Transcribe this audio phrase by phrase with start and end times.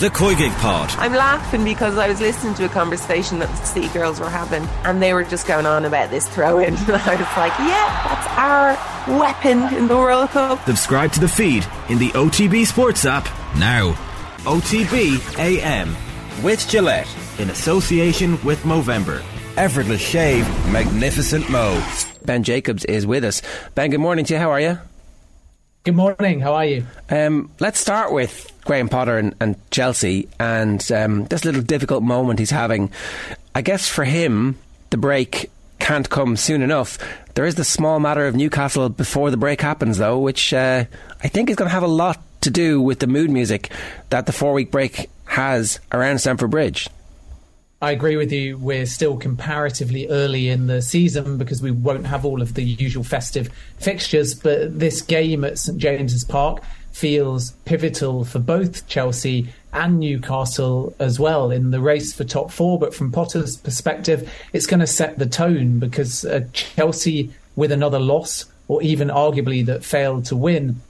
[0.00, 0.90] the COYGIG Pod.
[0.98, 4.62] I'm laughing because I was listening to a conversation that the City girls were having,
[4.84, 6.76] and they were just going on about this throw in.
[6.86, 10.64] And I was like, yeah, that's our weapon in the World Cup.
[10.66, 13.24] Subscribe to the feed in the OTB Sports app
[13.56, 13.92] now.
[14.44, 15.96] OTB AM
[16.44, 17.08] with Gillette
[17.38, 19.22] in association with Movember.
[19.56, 21.82] Effortless shave, magnificent mo.
[22.24, 23.40] Ben Jacobs is with us.
[23.74, 24.40] Ben, good morning to you.
[24.40, 24.78] How are you?
[25.84, 26.40] Good morning.
[26.40, 26.86] How are you?
[27.08, 32.38] Um, let's start with Graham Potter and, and Chelsea and um, this little difficult moment
[32.38, 32.90] he's having.
[33.54, 34.58] I guess for him,
[34.90, 36.98] the break can't come soon enough.
[37.34, 40.84] There is the small matter of Newcastle before the break happens, though, which uh,
[41.22, 43.70] I think is going to have a lot to do with the mood music
[44.10, 46.88] that the four week break has around Stamford Bridge.
[47.82, 48.56] I agree with you.
[48.56, 53.04] We're still comparatively early in the season because we won't have all of the usual
[53.04, 54.34] festive fixtures.
[54.34, 56.62] But this game at St James's Park
[56.96, 62.78] feels pivotal for both Chelsea and Newcastle as well in the race for top four.
[62.78, 67.98] But from Potter's perspective, it's going to set the tone because uh, Chelsea, with another
[67.98, 70.80] loss, or even arguably that failed to win,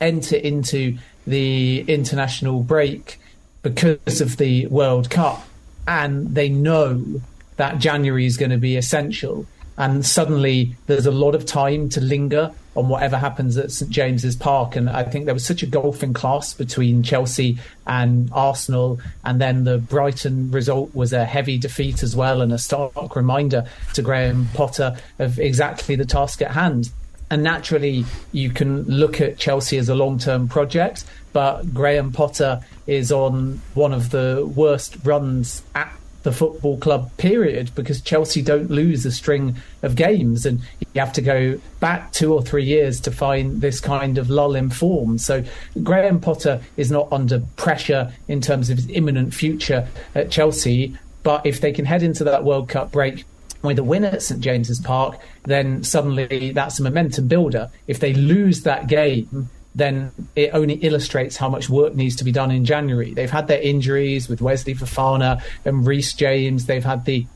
[0.00, 3.18] enter into the international break
[3.62, 5.44] because of the World Cup
[5.88, 7.20] and they know
[7.56, 9.46] that January is going to be essential.
[9.76, 14.36] And suddenly there's a lot of time to linger on whatever happens at St James's
[14.36, 14.76] Park.
[14.76, 19.00] And I think there was such a golfing class between Chelsea and Arsenal.
[19.24, 23.66] And then the Brighton result was a heavy defeat as well, and a stark reminder
[23.94, 26.90] to Graham Potter of exactly the task at hand.
[27.30, 32.60] And naturally, you can look at Chelsea as a long term project, but Graham Potter
[32.88, 38.70] is on one of the worst runs at the football club period because Chelsea don't
[38.70, 40.60] lose a string of games and
[40.92, 44.54] you have to go back two or three years to find this kind of lull
[44.54, 45.18] in form.
[45.18, 45.44] So
[45.82, 51.44] Graham Potter is not under pressure in terms of his imminent future at Chelsea, but
[51.46, 53.24] if they can head into that World Cup break
[53.62, 57.70] with a win at St James's Park, then suddenly that's a momentum builder.
[57.86, 62.32] If they lose that game, then it only illustrates how much work needs to be
[62.32, 63.14] done in January.
[63.14, 66.66] They've had their injuries with Wesley Fofana and Reece James.
[66.66, 67.26] They've had the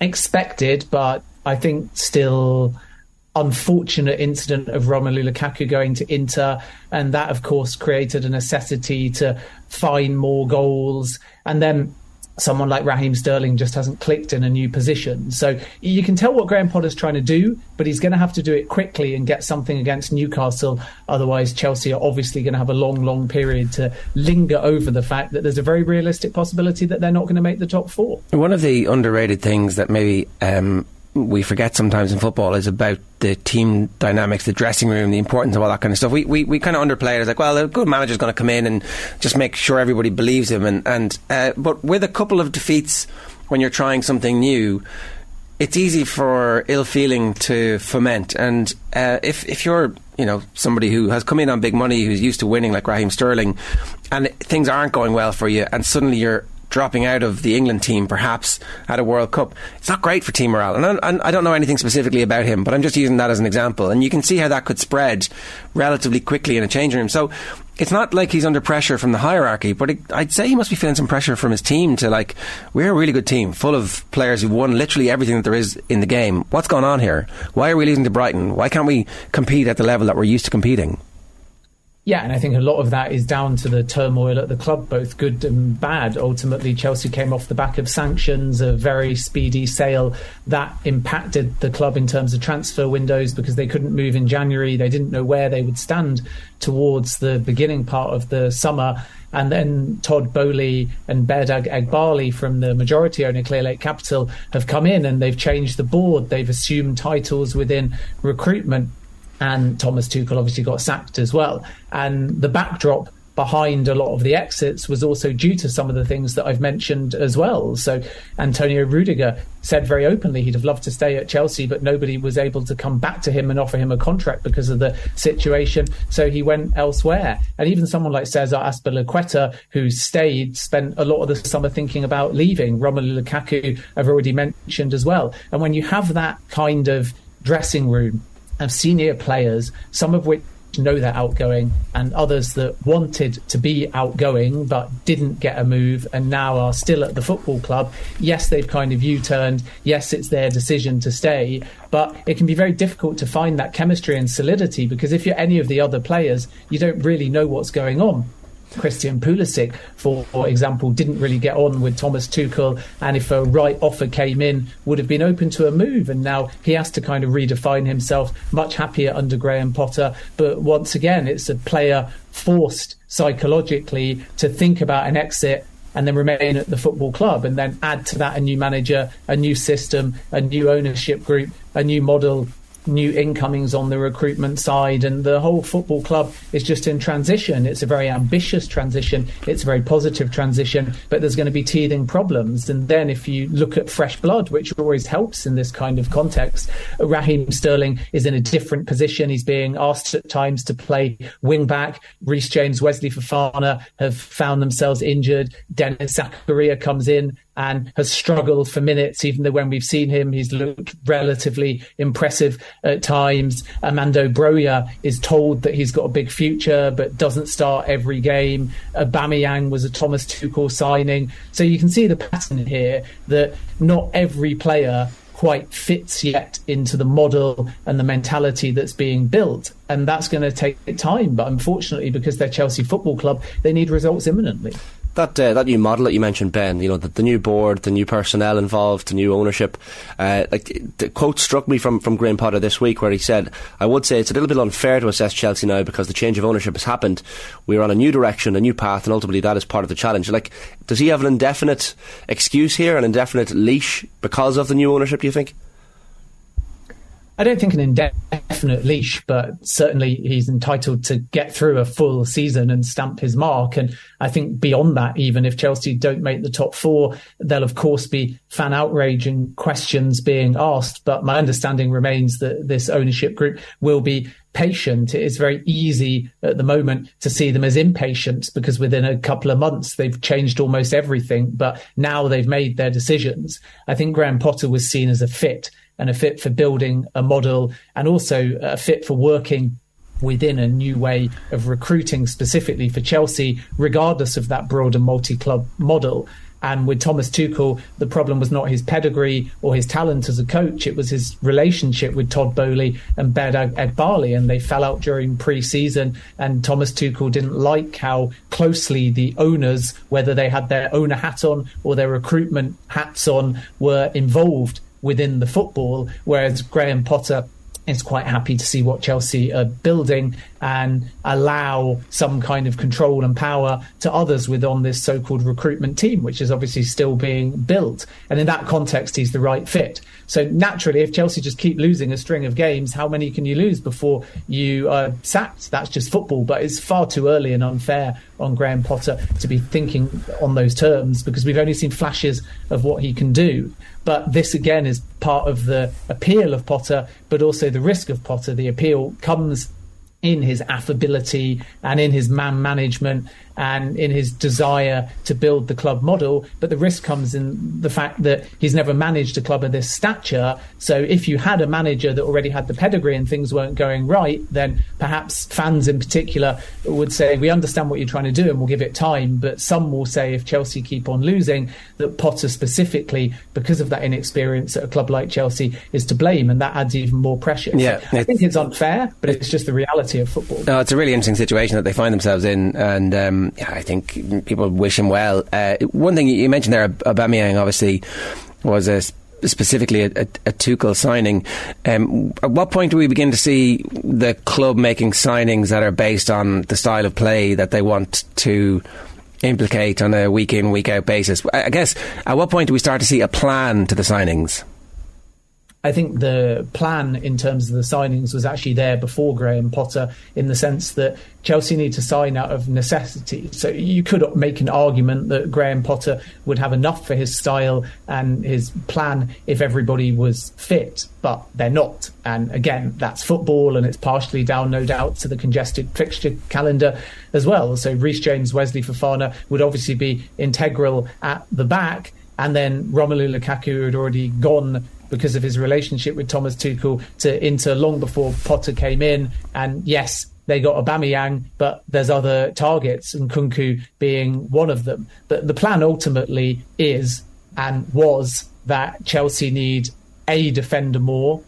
[0.00, 2.74] expected, but I think still
[3.34, 6.60] unfortunate incident of Romelu Lukaku going to Inter,
[6.90, 11.18] and that of course created a necessity to find more goals.
[11.46, 11.94] And then
[12.40, 15.30] someone like Raheem Sterling just hasn't clicked in a new position.
[15.30, 18.32] So you can tell what Graham Potter's trying to do, but he's going to have
[18.34, 20.80] to do it quickly and get something against Newcastle.
[21.08, 25.02] Otherwise, Chelsea are obviously going to have a long, long period to linger over the
[25.02, 27.90] fact that there's a very realistic possibility that they're not going to make the top
[27.90, 28.20] four.
[28.30, 30.86] One of the underrated things that maybe um,
[31.26, 35.56] we forget sometimes in football is about the team dynamics, the dressing room, the importance
[35.56, 36.12] of all that kind of stuff.
[36.12, 38.36] We we, we kind of underplay it as like, well, a good manager's going to
[38.36, 38.84] come in and
[39.20, 40.64] just make sure everybody believes him.
[40.64, 43.06] And and uh, but with a couple of defeats
[43.48, 44.82] when you're trying something new.
[45.58, 50.88] It's easy for ill feeling to foment, and uh, if if you're you know somebody
[50.88, 53.58] who has come in on big money, who's used to winning like Raheem Sterling,
[54.12, 56.44] and things aren't going well for you, and suddenly you're
[56.78, 59.52] dropping out of the England team, perhaps at a World Cup.
[59.78, 62.62] It's not great for team morale, and I, I, don't know anything specifically about him,
[62.62, 63.90] but I'm just using that as an example.
[63.90, 65.26] And you can see how that could spread
[65.74, 67.08] relatively quickly in a changing room.
[67.08, 67.32] So
[67.78, 70.70] it's not like he's under pressure from the hierarchy, but it, I'd say he must
[70.70, 72.36] be feeling some pressure from his team to like,
[72.74, 75.82] we're a really good team, full of players who've won literally everything that there is
[75.88, 76.44] in the game.
[76.50, 77.26] What's going on here?
[77.54, 78.54] Why are we losing to Brighton?
[78.54, 81.00] Why can't we compete at the level that we're used to competing?
[82.08, 84.56] Yeah, and I think a lot of that is down to the turmoil at the
[84.56, 86.16] club, both good and bad.
[86.16, 91.68] Ultimately, Chelsea came off the back of sanctions, a very speedy sale that impacted the
[91.68, 94.74] club in terms of transfer windows because they couldn't move in January.
[94.74, 96.22] They didn't know where they would stand
[96.60, 99.04] towards the beginning part of the summer.
[99.34, 104.86] And then Todd Boehly and Behdad Eghbali from the majority owner Clearlake Capital have come
[104.86, 106.30] in and they've changed the board.
[106.30, 108.88] They've assumed titles within recruitment
[109.40, 111.64] and Thomas Tuchel obviously got sacked as well.
[111.92, 115.94] And the backdrop behind a lot of the exits was also due to some of
[115.94, 117.76] the things that I've mentioned as well.
[117.76, 118.02] So
[118.36, 122.36] Antonio Rudiger said very openly he'd have loved to stay at Chelsea, but nobody was
[122.36, 125.86] able to come back to him and offer him a contract because of the situation.
[126.10, 127.38] So he went elsewhere.
[127.58, 132.02] And even someone like Cesar Azpilicueta, who stayed, spent a lot of the summer thinking
[132.02, 132.80] about leaving.
[132.80, 135.32] Romelu Lukaku, I've already mentioned as well.
[135.52, 137.14] And when you have that kind of
[137.44, 138.20] dressing room
[138.66, 140.42] senior players, some of which
[140.76, 146.06] know they're outgoing, and others that wanted to be outgoing but didn't get a move
[146.12, 147.92] and now are still at the football club.
[148.20, 149.62] Yes, they've kind of U turned.
[149.84, 153.72] Yes, it's their decision to stay, but it can be very difficult to find that
[153.72, 157.46] chemistry and solidity because if you're any of the other players, you don't really know
[157.46, 158.26] what's going on.
[158.76, 163.78] Christian Pulisic, for example, didn't really get on with Thomas Tuchel, and if a right
[163.80, 166.08] offer came in, would have been open to a move.
[166.08, 168.32] And now he has to kind of redefine himself.
[168.52, 174.80] Much happier under Graham Potter, but once again, it's a player forced psychologically to think
[174.80, 178.36] about an exit and then remain at the football club and then add to that
[178.36, 182.46] a new manager, a new system, a new ownership group, a new model
[182.88, 187.66] new incomings on the recruitment side, and the whole football club is just in transition.
[187.66, 191.62] It's a very ambitious transition, it's a very positive transition, but there's going to be
[191.62, 192.68] teething problems.
[192.68, 196.10] And then if you look at fresh blood, which always helps in this kind of
[196.10, 199.30] context, Raheem Sterling is in a different position.
[199.30, 202.02] He's being asked at times to play wing back.
[202.24, 205.54] Reece James, Wesley Fofana have found themselves injured.
[205.74, 210.32] Denis Zakaria comes in and has struggled for minutes, even though when we've seen him,
[210.32, 213.64] he's looked relatively impressive at times.
[213.82, 218.70] Armando Broja is told that he's got a big future, but doesn't start every game.
[218.94, 221.32] Aubameyang was a Thomas Tuchel signing.
[221.50, 226.96] So you can see the pattern here that not every player quite fits yet into
[226.96, 229.72] the model and the mentality that's being built.
[229.88, 231.34] And that's going to take time.
[231.34, 234.74] But unfortunately, because they're Chelsea Football Club, they need results imminently
[235.18, 237.82] that uh, that new model that you mentioned, Ben, you know, the, the, new board,
[237.82, 239.76] the new personnel involved, the new ownership.
[240.18, 243.50] Uh, like the quote struck me from from Graham Potter this week, where he said,
[243.80, 246.38] "I would say it's a little bit unfair to assess Chelsea now because the change
[246.38, 247.22] of ownership has happened.
[247.66, 249.94] We're on a new direction, a new path, and ultimately that is part of the
[249.94, 250.50] challenge." Like,
[250.86, 251.94] does he have an indefinite
[252.28, 255.20] excuse here, an indefinite leash because of the new ownership?
[255.20, 255.54] Do you think?
[257.40, 262.24] I don't think an indefinite leash, but certainly he's entitled to get through a full
[262.24, 263.76] season and stamp his mark.
[263.76, 267.76] And I think beyond that, even if Chelsea don't make the top four, there'll of
[267.76, 271.04] course be fan outrage and questions being asked.
[271.04, 275.14] But my understanding remains that this ownership group will be patient.
[275.14, 279.16] It is very easy at the moment to see them as impatient because within a
[279.16, 281.52] couple of months they've changed almost everything.
[281.52, 283.60] But now they've made their decisions.
[283.86, 287.22] I think Graham Potter was seen as a fit and a fit for building a
[287.22, 289.78] model and also a fit for working
[290.20, 295.66] within a new way of recruiting specifically for Chelsea, regardless of that broader multi club
[295.78, 296.28] model.
[296.60, 300.44] And with Thomas Tuchel, the problem was not his pedigree or his talent as a
[300.44, 300.88] coach.
[300.88, 304.36] It was his relationship with Todd Boehly and Behdad Eghbali.
[304.36, 306.18] And they fell out during pre season.
[306.36, 311.44] And Thomas Tuchel didn't like how closely the owners, whether they had their owner hat
[311.44, 317.44] on or their recruitment hats on, were involved within the football, whereas Graham Potter
[317.86, 323.24] is quite happy to see what Chelsea are building and allow some kind of control
[323.24, 328.04] and power to others within this so-called recruitment team, which is obviously still being built.
[328.28, 330.00] And in that context, he's the right fit.
[330.26, 333.54] So naturally, if Chelsea just keep losing a string of games, how many can you
[333.54, 335.70] lose before you are sacked?
[335.70, 339.58] That's just football, but it's far too early and unfair on Graham Potter to be
[339.58, 340.10] thinking
[340.42, 343.72] on those terms because we've only seen flashes of what he can do.
[344.04, 348.24] But this again is part of the appeal of Potter, but also the risk of
[348.24, 348.54] Potter.
[348.54, 349.68] The appeal comes
[350.22, 355.74] in his affability and in his man management and in his desire to build the
[355.74, 356.46] club model.
[356.60, 359.90] But the risk comes in the fact that he's never managed a club of this
[359.90, 360.58] stature.
[360.78, 364.06] So if you had a manager that already had the pedigree and things weren't going
[364.06, 368.48] right, then perhaps fans in particular would say, We understand what you're trying to do
[368.48, 369.36] and we'll give it time.
[369.38, 374.04] But some will say, if Chelsea keep on losing, that Potter specifically, because of that
[374.04, 376.48] inexperience at a club like Chelsea, is to blame.
[376.48, 377.72] And that adds even more pressure.
[377.74, 380.62] Yeah, I think it's unfair, but it's just the reality of football.
[380.64, 382.76] No, it's a really interesting situation that they find themselves in.
[382.76, 385.44] And, um, yeah, I think people wish him well.
[385.52, 388.02] Uh, one thing you mentioned there, Aubameyang obviously
[388.62, 389.02] was a
[389.46, 391.44] specifically a, a, a Tuchel signing.
[391.84, 395.92] Um, at what point do we begin to see the club making signings that are
[395.92, 398.82] based on the style of play that they want to
[399.42, 401.44] implicate on a week in, week out basis?
[401.52, 401.94] I guess
[402.26, 404.64] at what point do we start to see a plan to the signings?
[405.84, 410.12] I think the plan in terms of the signings was actually there before Graham Potter
[410.34, 413.48] in the sense that Chelsea need to sign out of necessity.
[413.52, 417.84] So you could make an argument that Graham Potter would have enough for his style
[418.08, 422.10] and his plan if everybody was fit, but they're not.
[422.24, 427.00] And again, that's football and it's partially down, no doubt, to the congested fixture calendar
[427.32, 427.76] as well.
[427.76, 432.12] So Reece James, Wesley Fofana would obviously be integral at the back.
[432.36, 437.46] And then Romelu Lukaku had already gone because of his relationship with Thomas Tuchel to
[437.46, 439.30] Inter long before Potter came in.
[439.54, 445.06] And yes, they got Aubameyang, but there's other targets, and Nkunku being one of them.
[445.28, 447.22] But the plan ultimately is
[447.56, 449.90] and was that Chelsea need
[450.26, 451.42] a defender more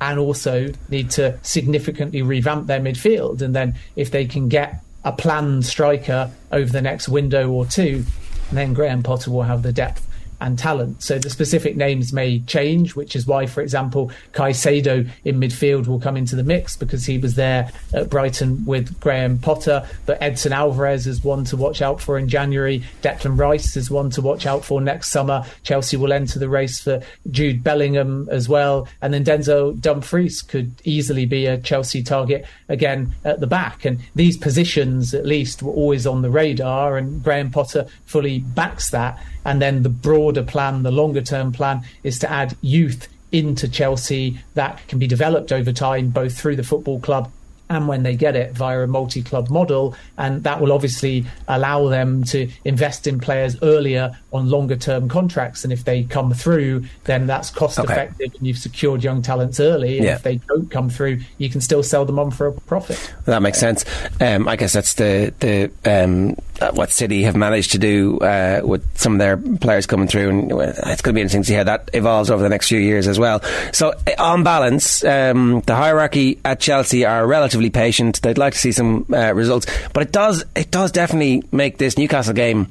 [0.00, 3.40] and also need to significantly revamp their midfield.
[3.42, 8.04] And then if they can get a planned striker over the next window or two,
[8.52, 10.06] then Graham Potter will have the depth
[10.40, 11.02] and talent.
[11.02, 16.00] So the specific names may change, which is why, for example, Caicedo in midfield will
[16.00, 19.86] come into the mix because he was there at Brighton with Graham Potter.
[20.04, 22.82] But Edson Alvarez is one to watch out for in January.
[23.02, 25.44] Declan Rice is one to watch out for next summer.
[25.62, 28.88] Chelsea will enter the race for Jude Bellingham as well.
[29.02, 33.84] And then Denzel Dumfries could easily be a Chelsea target again at the back.
[33.84, 38.90] And these positions, at least, were always on the radar, and Graham Potter fully backs
[38.90, 39.18] that.
[39.46, 44.38] And then the broader plan, the longer term plan, is to add youth into Chelsea
[44.54, 47.30] that can be developed over time, both through the football club
[47.68, 49.94] and when they get it via a multi club model.
[50.18, 55.64] And that will obviously allow them to invest in players earlier on longer term contracts.
[55.64, 57.92] And if they come through, then that's cost okay.
[57.92, 59.96] effective and you've secured young talents early.
[59.96, 60.16] And yeah.
[60.16, 63.14] if they don't come through, you can still sell them on for a profit.
[63.24, 63.84] That makes sense.
[64.20, 66.36] Um, I guess that's the, the um,
[66.72, 70.28] what City have managed to do uh, with some of their players coming through.
[70.30, 72.78] And it's going to be interesting to see how that evolves over the next few
[72.78, 73.42] years as well.
[73.72, 78.22] So, on balance, um, the hierarchy at Chelsea are relatively patient.
[78.22, 81.98] They'd like to see some uh, results, but it does it does definitely make this
[81.98, 82.68] Newcastle game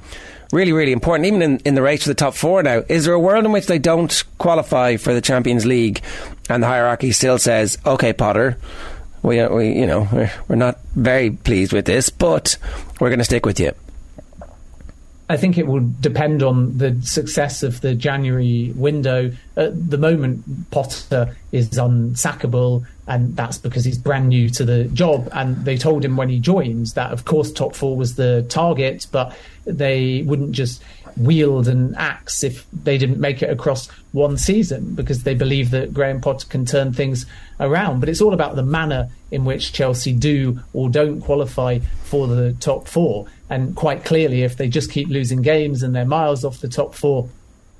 [0.51, 2.83] really, really important, even in, in the race for the top four now.
[2.87, 6.01] Is there a world in which they don't qualify for the Champions League
[6.49, 8.57] and the hierarchy still says, okay, Potter,
[9.25, 12.57] we, uh, we you know, we're, we're not very pleased with this, but
[12.99, 13.71] we're going to stick with you?
[15.27, 19.31] I think it will depend on the success of the January window.
[19.57, 25.29] At the moment, Potter is unsackable, and that's because he's brand new to the job.
[25.31, 29.07] And they told him when he joined that, of course, top four was the target,
[29.11, 29.35] but
[29.65, 30.83] they wouldn't just
[31.17, 35.93] wield an axe if they didn't make it across one season because they believe that
[35.93, 37.25] Graham Potter can turn things
[37.59, 37.99] around.
[37.99, 42.53] But it's all about the manner in which Chelsea do or don't qualify for the
[42.53, 43.27] top four.
[43.49, 46.95] And quite clearly, if they just keep losing games and they're miles off the top
[46.95, 47.29] four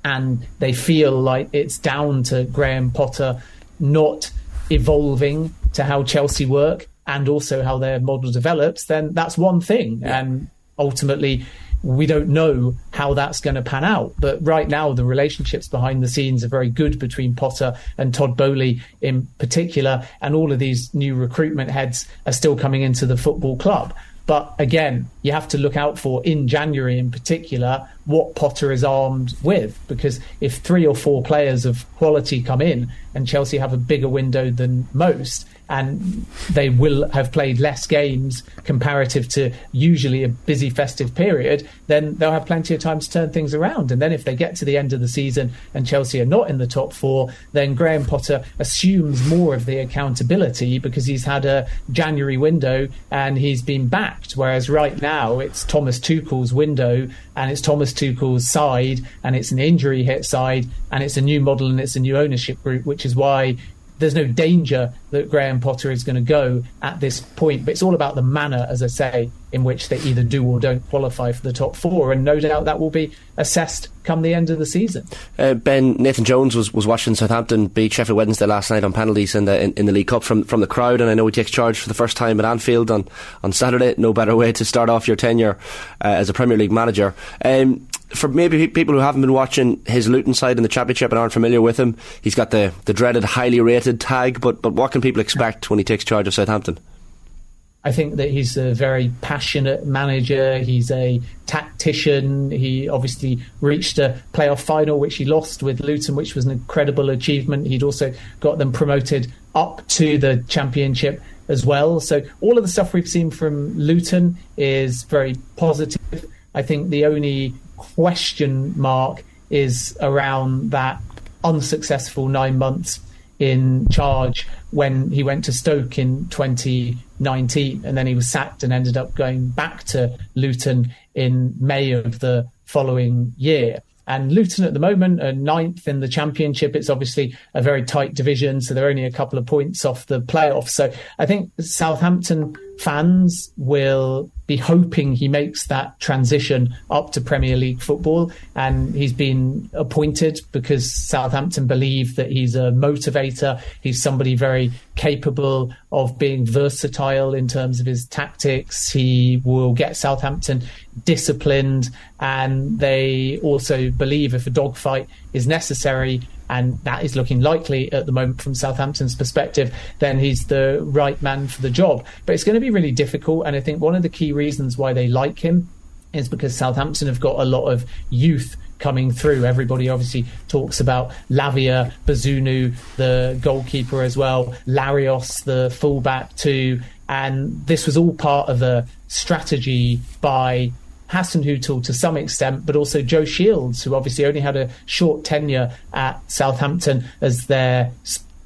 [0.04, 3.42] and they feel like it's down to Graham Potter
[3.80, 4.30] not
[4.70, 10.00] evolving to how Chelsea work and also how their model develops, then that's one thing.
[10.00, 10.18] Yeah.
[10.18, 11.44] And ultimately,
[11.82, 14.14] we don't know how that's going to pan out.
[14.18, 18.36] But right now, the relationships behind the scenes are very good between Potter and Todd
[18.36, 20.06] Boehly in particular.
[20.20, 23.94] And all of these new recruitment heads are still coming into the football club.
[24.26, 28.82] But again, you have to look out for in January in particular what Potter is
[28.82, 29.78] armed with.
[29.86, 34.08] Because if three or four players of quality come in and Chelsea have a bigger
[34.08, 40.70] window than most, and they will have played less games comparative to usually a busy
[40.70, 43.90] festive period, then they'll have plenty of time to turn things around.
[43.90, 46.48] And then if they get to the end of the season and Chelsea are not
[46.50, 51.44] in the top four, then Graham Potter assumes more of the accountability because he's had
[51.44, 54.32] a January window and he's been backed.
[54.32, 59.58] Whereas right now it's Thomas Tuchel's window and it's Thomas Tuchel's side and it's an
[59.58, 63.04] injury hit side and it's a new model and it's a new ownership group, which
[63.04, 63.56] is why
[63.98, 67.64] there's no danger that Graham Potter is going to go at this point.
[67.64, 70.60] But it's all about the manner, as I say, in which they either do or
[70.60, 72.12] don't qualify for the top four.
[72.12, 75.06] And no doubt that will be assessed come the end of the season.
[75.38, 79.34] Uh, ben, Nathan Jones was, was watching Southampton beat Sheffield Wednesday last night on penalties
[79.34, 81.00] in the, in, in, the League Cup from, from the crowd.
[81.00, 83.08] And I know he takes charge for the first time at Anfield on,
[83.42, 83.94] on Saturday.
[83.98, 85.58] No better way to start off your tenure
[86.02, 87.14] uh, as a Premier League manager.
[87.44, 91.18] Um, for maybe people who haven't been watching his Luton side in the Championship and
[91.18, 94.40] aren't familiar with him, he's got the, the dreaded highly rated tag.
[94.40, 96.78] But but what can people expect when he takes charge of Southampton?
[97.84, 100.58] I think that he's a very passionate manager.
[100.58, 102.50] He's a tactician.
[102.50, 107.10] He obviously reached a playoff final, which he lost with Luton, which was an incredible
[107.10, 107.68] achievement.
[107.68, 112.00] He'd also got them promoted up to the Championship as well.
[112.00, 116.26] So all of the stuff we've seen from Luton is very positive.
[116.56, 121.00] I think the only question mark is around that
[121.44, 123.00] unsuccessful nine months
[123.38, 128.72] in charge when he went to Stoke in 2019 and then he was sacked and
[128.72, 133.82] ended up going back to Luton in May of the following year.
[134.08, 136.76] And Luton at the moment are ninth in the championship.
[136.76, 140.20] It's obviously a very tight division, so they're only a couple of points off the
[140.20, 140.68] playoffs.
[140.68, 147.56] So I think Southampton fans will be hoping he makes that transition up to Premier
[147.56, 148.30] League football.
[148.54, 153.60] And he's been appointed because Southampton believe that he's a motivator.
[153.80, 158.90] He's somebody very capable of being versatile in terms of his tactics.
[158.90, 160.62] He will get Southampton
[161.04, 161.90] disciplined.
[162.20, 168.06] And they also believe if a dogfight is necessary, and that is looking likely at
[168.06, 172.04] the moment from Southampton's perspective, then he's the right man for the job.
[172.24, 174.78] But it's going to be really difficult, and I think one of the key reasons
[174.78, 175.68] why they like him
[176.12, 179.44] is because Southampton have got a lot of youth coming through.
[179.44, 186.80] Everybody obviously talks about Lavia, Bazunu, the goalkeeper as well, Larios, the fullback too.
[187.08, 190.72] And this was all part of a strategy by
[191.10, 195.72] Hasenhüttl to some extent, but also Joe Shields, who obviously only had a short tenure
[195.92, 197.92] at Southampton as their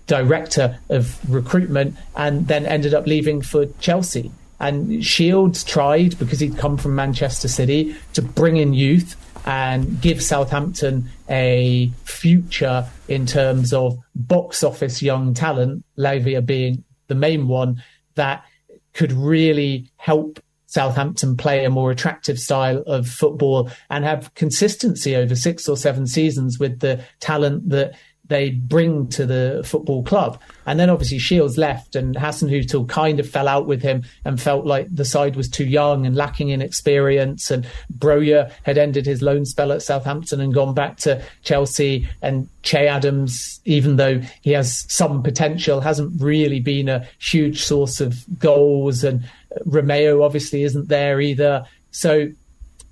[0.07, 4.31] director of recruitment and then ended up leaving for Chelsea.
[4.59, 10.23] And Shields tried, because he'd come from Manchester City, to bring in youth and give
[10.23, 17.83] Southampton a future in terms of box office young talent, Lavia being the main one,
[18.17, 18.45] that
[18.93, 20.41] could really help
[20.71, 26.07] Southampton play a more attractive style of football and have consistency over six or seven
[26.07, 27.97] seasons with the talent that
[28.31, 30.41] they bring to the football club.
[30.65, 34.41] And then obviously Shields left and Hassan Hasenhüttl kind of fell out with him and
[34.41, 37.51] felt like the side was too young and lacking in experience.
[37.51, 37.67] And
[37.99, 42.09] Broja had ended his loan spell at Southampton and gone back to Chelsea.
[42.23, 48.01] And Che Adams, even though he has some potential, hasn't really been a huge source
[48.01, 49.03] of goals.
[49.03, 49.29] And
[49.67, 51.67] Romeu obviously isn't there either.
[51.91, 52.31] So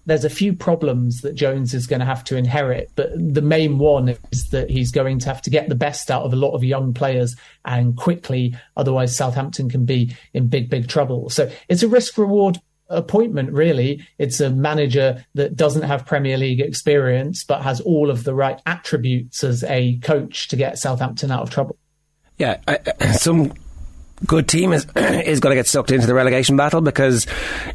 [0.09, 3.79] there's a few problems that Jones is going to have to inherit, but the main
[3.79, 6.53] one is that he's going to have to get the best out of a lot
[6.53, 7.37] of young players
[7.67, 11.29] and quickly, otherwise Southampton can be in big, big trouble.
[11.29, 14.03] So it's a risk reward appointment, really.
[14.17, 18.59] It's a manager that doesn't have Premier League experience, but has all of the right
[18.65, 21.77] attributes as a coach to get Southampton out of trouble.
[22.39, 22.79] Yeah, I,
[23.13, 23.53] some
[24.27, 27.27] good team is is going to get sucked into the relegation battle because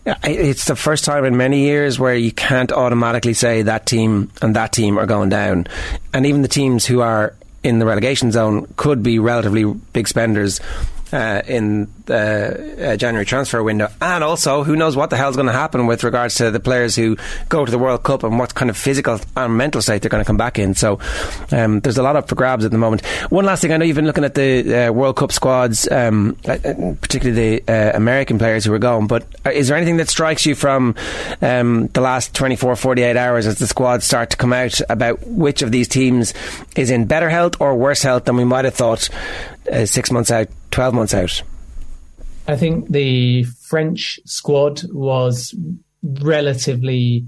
[0.05, 4.31] uh, it's the first time in many years where you can't automatically say that team
[4.41, 5.67] and that team are going down,
[6.13, 10.59] and even the teams who are in the relegation zone could be relatively big spenders
[11.13, 15.45] uh, in the uh, January transfer window, and also who knows what the hell's going
[15.45, 17.15] to happen with regards to the players who
[17.49, 20.23] go to the World Cup and what kind of physical and mental state they're going
[20.23, 20.73] to come back in.
[20.73, 20.99] So
[21.51, 23.05] um, there's a lot up for grabs at the moment.
[23.29, 26.35] One last thing, I know you've been looking at the uh, World Cup squads, um,
[26.47, 26.57] uh,
[26.99, 29.05] particularly the uh, American players who are going.
[29.05, 30.95] But uh, is there anything that strikes you from
[31.43, 35.61] um, the last 24, 48 hours as the squads start to come out about which
[35.61, 36.33] of these teams
[36.75, 39.09] is in better health or worse health than we might have thought
[39.85, 40.47] six months out?
[40.73, 41.43] 12 months out?
[42.47, 45.55] I think the French squad was
[46.01, 47.27] relatively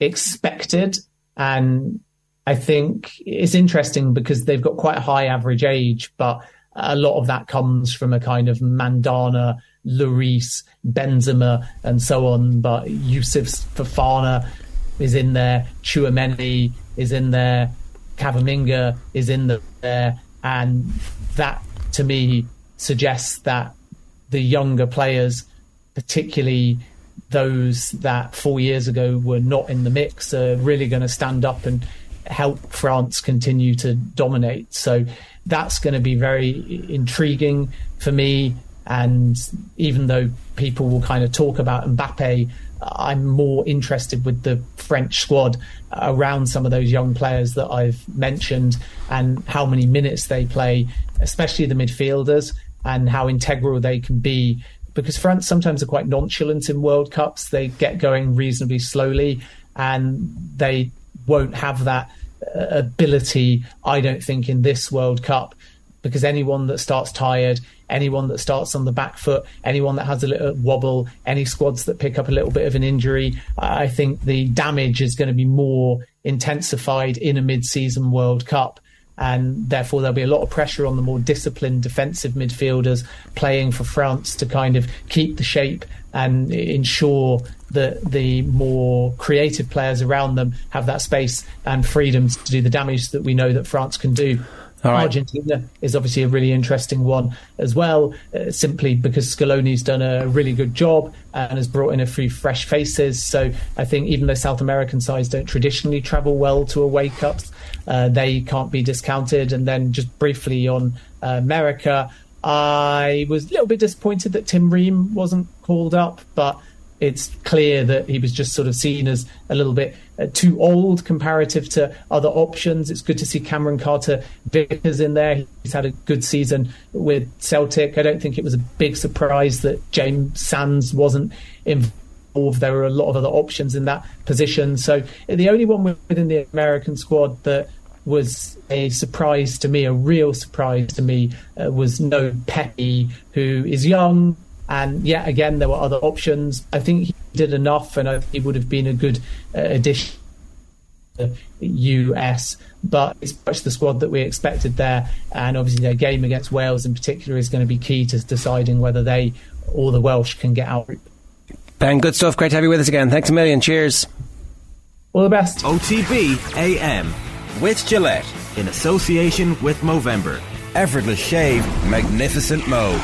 [0.00, 0.98] expected.
[1.36, 2.00] And
[2.46, 6.40] I think it's interesting because they've got quite a high average age, but
[6.74, 12.62] a lot of that comes from a kind of Mandanda, Lloris, Benzema, and so on.
[12.62, 14.48] But Youssouf Fofana
[14.98, 17.70] is in there, Tchouameni is in there,
[18.16, 20.84] Camavinga is in there, and
[21.36, 22.46] that to me
[22.78, 23.74] suggests that
[24.30, 25.44] the younger players,
[25.94, 26.78] particularly
[27.30, 31.44] those that four years ago were not in the mix, are really going to stand
[31.44, 31.86] up and
[32.26, 34.72] help France continue to dominate.
[34.72, 35.04] So
[35.46, 38.54] that's going to be very intriguing for me.
[38.86, 39.36] And
[39.76, 45.20] even though people will kind of talk about Mbappe, I'm more interested with the French
[45.20, 45.56] squad
[45.92, 48.76] around some of those young players that I've mentioned
[49.10, 50.88] and how many minutes they play,
[51.20, 52.54] especially the midfielders
[52.88, 54.64] and how integral they can be.
[54.94, 57.50] Because France sometimes are quite nonchalant in World Cups.
[57.50, 59.40] They get going reasonably slowly
[59.76, 60.90] and they
[61.26, 62.10] won't have that
[62.56, 65.54] uh, ability, I don't think, in this World Cup.
[66.00, 70.24] Because anyone that starts tired, anyone that starts on the back foot, anyone that has
[70.24, 73.86] a little wobble, any squads that pick up a little bit of an injury, I
[73.88, 78.80] think the damage is going to be more intensified in a mid season World Cup
[79.18, 83.04] and therefore there'll be a lot of pressure on the more disciplined defensive midfielders
[83.34, 89.68] playing for France to kind of keep the shape and ensure that the more creative
[89.68, 93.52] players around them have that space and freedom to do the damage that we know
[93.52, 94.38] that France can do.
[94.84, 100.26] Argentina is obviously a really interesting one as well, uh, simply because Scaloni's done a
[100.28, 103.22] really good job and has brought in a few fresh faces.
[103.22, 107.50] So I think even though South American sides don't traditionally travel well to away cups,
[107.86, 109.52] uh, they can't be discounted.
[109.52, 112.10] And then just briefly on uh, America,
[112.44, 116.58] I was a little bit disappointed that Tim Ream wasn't called up, but
[117.00, 120.60] it's clear that he was just sort of seen as a little bit uh, too
[120.60, 122.90] old comparative to other options.
[122.90, 125.44] It's good to see Cameron Carter Vickers in there.
[125.62, 127.98] He's had a good season with Celtic.
[127.98, 131.32] I don't think it was a big surprise that James Sands wasn't
[131.64, 132.60] involved.
[132.60, 134.76] There were a lot of other options in that position.
[134.76, 137.70] So the only one within the American squad that
[138.04, 141.30] was a surprise to me, a real surprise to me,
[141.62, 144.36] uh, was no Pepi, who is young.
[144.68, 146.66] And yet again, there were other options.
[146.72, 149.18] I think he did enough, and I think he would have been a good
[149.54, 150.18] uh, addition
[151.16, 152.56] to the US.
[152.84, 155.10] But it's much the squad that we expected there.
[155.32, 158.80] And obviously, their game against Wales in particular is going to be key to deciding
[158.80, 159.32] whether they
[159.72, 160.90] or the Welsh can get out.
[161.78, 162.36] Ben, good stuff.
[162.36, 163.10] Great to have you with us again.
[163.10, 163.60] Thanks a million.
[163.60, 164.06] Cheers.
[165.12, 165.64] All the best.
[165.64, 167.12] OTB AM
[167.60, 168.26] with Gillette
[168.56, 170.40] in association with Movember.
[170.74, 173.00] Effortless shave, magnificent mo.